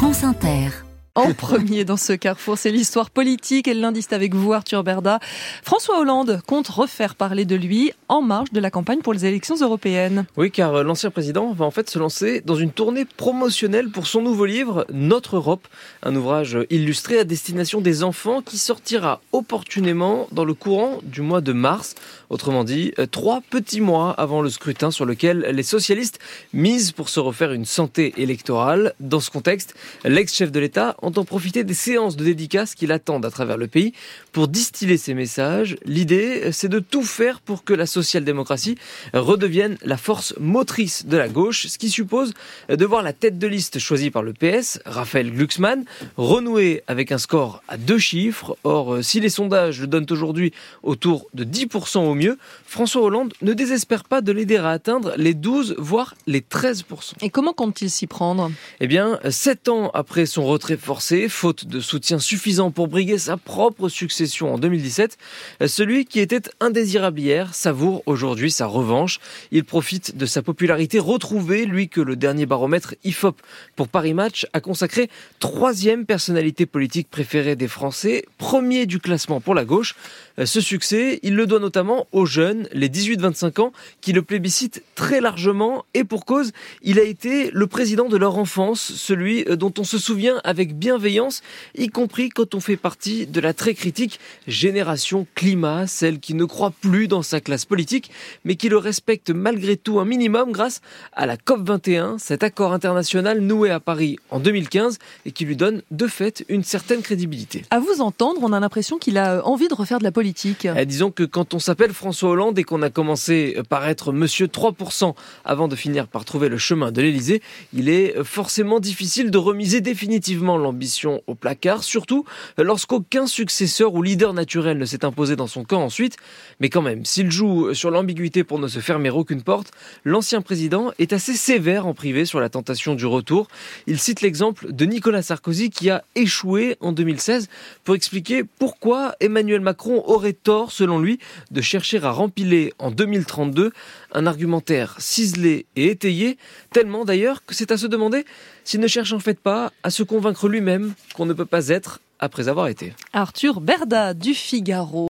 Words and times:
France 0.00 0.22
Inter. 0.24 0.89
En 1.16 1.34
premier 1.34 1.84
dans 1.84 1.96
ce 1.96 2.12
carrefour, 2.12 2.56
c'est 2.56 2.70
l'histoire 2.70 3.10
politique. 3.10 3.66
Et 3.66 3.74
lundi, 3.74 4.00
c'est 4.00 4.14
avec 4.14 4.32
vous, 4.32 4.52
Arthur 4.52 4.84
Berda. 4.84 5.18
François 5.64 5.98
Hollande 5.98 6.40
compte 6.46 6.68
refaire 6.68 7.16
parler 7.16 7.44
de 7.44 7.56
lui 7.56 7.90
en 8.08 8.22
marge 8.22 8.52
de 8.52 8.60
la 8.60 8.70
campagne 8.70 9.00
pour 9.00 9.12
les 9.12 9.26
élections 9.26 9.56
européennes. 9.56 10.26
Oui, 10.36 10.52
car 10.52 10.72
euh, 10.76 10.82
l'ancien 10.84 11.10
président 11.10 11.52
va 11.52 11.64
en 11.64 11.72
fait 11.72 11.90
se 11.90 11.98
lancer 11.98 12.42
dans 12.42 12.54
une 12.54 12.70
tournée 12.70 13.04
promotionnelle 13.04 13.90
pour 13.90 14.06
son 14.06 14.22
nouveau 14.22 14.46
livre, 14.46 14.86
Notre 14.92 15.34
Europe, 15.34 15.66
un 16.04 16.14
ouvrage 16.14 16.56
illustré 16.70 17.18
à 17.18 17.24
destination 17.24 17.80
des 17.80 18.04
enfants 18.04 18.40
qui 18.40 18.56
sortira 18.56 19.20
opportunément 19.32 20.28
dans 20.30 20.44
le 20.44 20.54
courant 20.54 21.00
du 21.02 21.22
mois 21.22 21.40
de 21.40 21.52
mars. 21.52 21.96
Autrement 22.28 22.62
dit, 22.62 22.92
euh, 23.00 23.06
trois 23.06 23.40
petits 23.50 23.80
mois 23.80 24.12
avant 24.12 24.42
le 24.42 24.48
scrutin 24.48 24.92
sur 24.92 25.06
lequel 25.06 25.40
les 25.40 25.64
socialistes 25.64 26.20
misent 26.52 26.92
pour 26.92 27.08
se 27.08 27.18
refaire 27.18 27.50
une 27.50 27.64
santé 27.64 28.14
électorale. 28.16 28.94
Dans 29.00 29.18
ce 29.18 29.30
contexte, 29.30 29.74
l'ex-chef 30.04 30.52
de 30.52 30.60
l'État 30.60 30.94
entend 31.02 31.24
profiter 31.24 31.64
des 31.64 31.74
séances 31.74 32.16
de 32.16 32.24
dédicaces 32.24 32.74
qui 32.74 32.86
l'attendent 32.86 33.24
à 33.24 33.30
travers 33.30 33.56
le 33.56 33.66
pays 33.66 33.92
pour 34.32 34.48
distiller 34.48 34.96
ses 34.96 35.14
messages. 35.14 35.76
L'idée, 35.84 36.52
c'est 36.52 36.68
de 36.68 36.78
tout 36.78 37.02
faire 37.02 37.40
pour 37.40 37.64
que 37.64 37.72
la 37.72 37.86
social-démocratie 37.86 38.76
redevienne 39.12 39.76
la 39.82 39.96
force 39.96 40.34
motrice 40.38 41.06
de 41.06 41.16
la 41.16 41.28
gauche, 41.28 41.66
ce 41.66 41.78
qui 41.78 41.90
suppose 41.90 42.32
de 42.68 42.84
voir 42.84 43.02
la 43.02 43.12
tête 43.12 43.38
de 43.38 43.46
liste 43.46 43.78
choisie 43.78 44.10
par 44.10 44.22
le 44.22 44.32
PS, 44.32 44.80
Raphaël 44.84 45.32
Glucksmann, 45.32 45.84
renouer 46.16 46.82
avec 46.86 47.12
un 47.12 47.18
score 47.18 47.62
à 47.68 47.76
deux 47.76 47.98
chiffres. 47.98 48.56
Or, 48.64 49.02
si 49.02 49.20
les 49.20 49.28
sondages 49.28 49.80
le 49.80 49.86
donnent 49.86 50.06
aujourd'hui 50.10 50.52
autour 50.82 51.26
de 51.34 51.44
10% 51.44 51.98
au 51.98 52.14
mieux, 52.14 52.38
François 52.66 53.02
Hollande 53.02 53.32
ne 53.42 53.52
désespère 53.52 54.04
pas 54.04 54.20
de 54.20 54.32
l'aider 54.32 54.56
à 54.56 54.70
atteindre 54.70 55.14
les 55.16 55.34
12, 55.34 55.74
voire 55.78 56.14
les 56.26 56.40
13%. 56.40 56.84
Et 57.22 57.30
comment 57.30 57.52
compte-t-il 57.52 57.90
s'y 57.90 58.06
prendre? 58.06 58.50
Eh 58.80 58.86
bien, 58.86 59.18
sept 59.30 59.68
ans 59.68 59.90
après 59.94 60.26
son 60.26 60.44
retrait 60.46 60.76
forcé, 60.90 61.28
faute 61.28 61.66
de 61.66 61.78
soutien 61.78 62.18
suffisant 62.18 62.72
pour 62.72 62.88
briguer 62.88 63.16
sa 63.16 63.36
propre 63.36 63.88
succession 63.88 64.54
en 64.54 64.58
2017, 64.58 65.18
celui 65.68 66.04
qui 66.04 66.18
était 66.18 66.42
indésirable 66.58 67.20
hier 67.20 67.54
savoure 67.54 68.02
aujourd'hui 68.06 68.50
sa 68.50 68.66
revanche. 68.66 69.20
Il 69.52 69.62
profite 69.62 70.16
de 70.16 70.26
sa 70.26 70.42
popularité 70.42 70.98
retrouvée, 70.98 71.64
lui 71.64 71.88
que 71.88 72.00
le 72.00 72.16
dernier 72.16 72.44
baromètre 72.44 72.96
IFOP 73.04 73.40
pour 73.76 73.86
Paris 73.86 74.14
Match 74.14 74.48
a 74.52 74.60
consacré 74.60 75.10
troisième 75.38 76.06
personnalité 76.06 76.66
politique 76.66 77.08
préférée 77.08 77.54
des 77.54 77.68
Français, 77.68 78.24
premier 78.36 78.86
du 78.86 78.98
classement 78.98 79.40
pour 79.40 79.54
la 79.54 79.64
gauche. 79.64 79.94
Ce 80.44 80.60
succès, 80.60 81.20
il 81.22 81.36
le 81.36 81.46
doit 81.46 81.60
notamment 81.60 82.08
aux 82.10 82.26
jeunes, 82.26 82.66
les 82.72 82.88
18-25 82.88 83.60
ans, 83.60 83.72
qui 84.00 84.12
le 84.12 84.22
plébiscitent 84.22 84.82
très 84.96 85.20
largement 85.20 85.84
et 85.94 86.02
pour 86.02 86.24
cause, 86.24 86.50
il 86.82 86.98
a 86.98 87.04
été 87.04 87.52
le 87.52 87.68
président 87.68 88.08
de 88.08 88.16
leur 88.16 88.38
enfance, 88.38 88.80
celui 88.80 89.44
dont 89.44 89.72
on 89.78 89.84
se 89.84 89.98
souvient 89.98 90.40
avec 90.42 90.79
bienveillance, 90.80 91.42
y 91.76 91.88
compris 91.88 92.30
quand 92.30 92.54
on 92.54 92.60
fait 92.60 92.78
partie 92.78 93.26
de 93.26 93.38
la 93.38 93.52
très 93.52 93.74
critique 93.74 94.18
génération 94.48 95.26
climat, 95.34 95.86
celle 95.86 96.20
qui 96.20 96.32
ne 96.32 96.46
croit 96.46 96.72
plus 96.80 97.06
dans 97.06 97.20
sa 97.22 97.40
classe 97.42 97.66
politique, 97.66 98.10
mais 98.44 98.56
qui 98.56 98.70
le 98.70 98.78
respecte 98.78 99.30
malgré 99.30 99.76
tout 99.76 100.00
un 100.00 100.06
minimum 100.06 100.52
grâce 100.52 100.80
à 101.12 101.26
la 101.26 101.36
COP21, 101.36 102.18
cet 102.18 102.42
accord 102.42 102.72
international 102.72 103.40
noué 103.40 103.70
à 103.70 103.78
Paris 103.78 104.16
en 104.30 104.40
2015 104.40 104.98
et 105.26 105.32
qui 105.32 105.44
lui 105.44 105.54
donne 105.54 105.82
de 105.90 106.06
fait 106.06 106.46
une 106.48 106.64
certaine 106.64 107.02
crédibilité. 107.02 107.62
À 107.70 107.78
vous 107.78 108.00
entendre, 108.00 108.40
on 108.42 108.54
a 108.54 108.60
l'impression 108.60 108.96
qu'il 108.96 109.18
a 109.18 109.46
envie 109.46 109.68
de 109.68 109.74
refaire 109.74 109.98
de 109.98 110.04
la 110.04 110.12
politique. 110.12 110.66
Eh, 110.74 110.86
disons 110.86 111.10
que 111.10 111.24
quand 111.24 111.52
on 111.52 111.58
s'appelle 111.58 111.92
François 111.92 112.30
Hollande 112.30 112.58
et 112.58 112.64
qu'on 112.64 112.80
a 112.80 112.88
commencé 112.88 113.58
par 113.68 113.86
être 113.86 114.12
Monsieur 114.12 114.46
3% 114.46 115.14
avant 115.44 115.68
de 115.68 115.76
finir 115.76 116.08
par 116.08 116.24
trouver 116.24 116.48
le 116.48 116.56
chemin 116.56 116.90
de 116.90 117.02
l'Elysée, 117.02 117.42
il 117.74 117.90
est 117.90 118.24
forcément 118.24 118.80
difficile 118.80 119.30
de 119.30 119.36
remiser 119.36 119.82
définitivement 119.82 120.56
l'ambition 120.70 121.20
au 121.26 121.34
placard, 121.34 121.82
surtout 121.82 122.24
lorsqu'aucun 122.56 123.26
successeur 123.26 123.94
ou 123.94 124.02
leader 124.02 124.32
naturel 124.32 124.78
ne 124.78 124.84
s'est 124.84 125.04
imposé 125.04 125.34
dans 125.34 125.48
son 125.48 125.64
camp 125.64 125.82
ensuite. 125.82 126.16
Mais 126.60 126.68
quand 126.68 126.82
même, 126.82 127.04
s'il 127.04 127.30
joue 127.30 127.74
sur 127.74 127.90
l'ambiguïté 127.90 128.44
pour 128.44 128.60
ne 128.60 128.68
se 128.68 128.78
fermer 128.78 129.10
aucune 129.10 129.42
porte, 129.42 129.72
l'ancien 130.04 130.42
président 130.42 130.92
est 131.00 131.12
assez 131.12 131.34
sévère 131.34 131.86
en 131.86 131.94
privé 131.94 132.24
sur 132.24 132.38
la 132.38 132.48
tentation 132.48 132.94
du 132.94 133.04
retour. 133.04 133.48
Il 133.88 133.98
cite 133.98 134.20
l'exemple 134.20 134.72
de 134.72 134.84
Nicolas 134.84 135.22
Sarkozy 135.22 135.70
qui 135.70 135.90
a 135.90 136.04
échoué 136.14 136.76
en 136.80 136.92
2016 136.92 137.48
pour 137.82 137.96
expliquer 137.96 138.44
pourquoi 138.44 139.16
Emmanuel 139.18 139.60
Macron 139.60 140.04
aurait 140.06 140.32
tort, 140.32 140.70
selon 140.70 141.00
lui, 141.00 141.18
de 141.50 141.60
chercher 141.60 142.02
à 142.04 142.12
rempiler 142.12 142.72
en 142.78 142.92
2032 142.92 143.72
un 144.12 144.26
argumentaire 144.26 144.96
ciselé 144.98 145.66
et 145.76 145.90
étayé, 145.90 146.38
tellement 146.72 147.04
d'ailleurs 147.04 147.44
que 147.44 147.54
c'est 147.54 147.72
à 147.72 147.76
se 147.76 147.86
demander 147.86 148.24
s'il 148.64 148.80
ne 148.80 148.86
cherche 148.86 149.12
en 149.12 149.20
fait 149.20 149.38
pas 149.38 149.72
à 149.82 149.90
se 149.90 150.02
convaincre 150.02 150.48
lui-même 150.48 150.94
qu'on 151.14 151.26
ne 151.26 151.32
peut 151.32 151.46
pas 151.46 151.68
être 151.68 152.00
après 152.18 152.48
avoir 152.48 152.68
été. 152.68 152.92
Arthur 153.12 153.60
Berda 153.60 154.14
du 154.14 154.34
Figaro. 154.34 155.08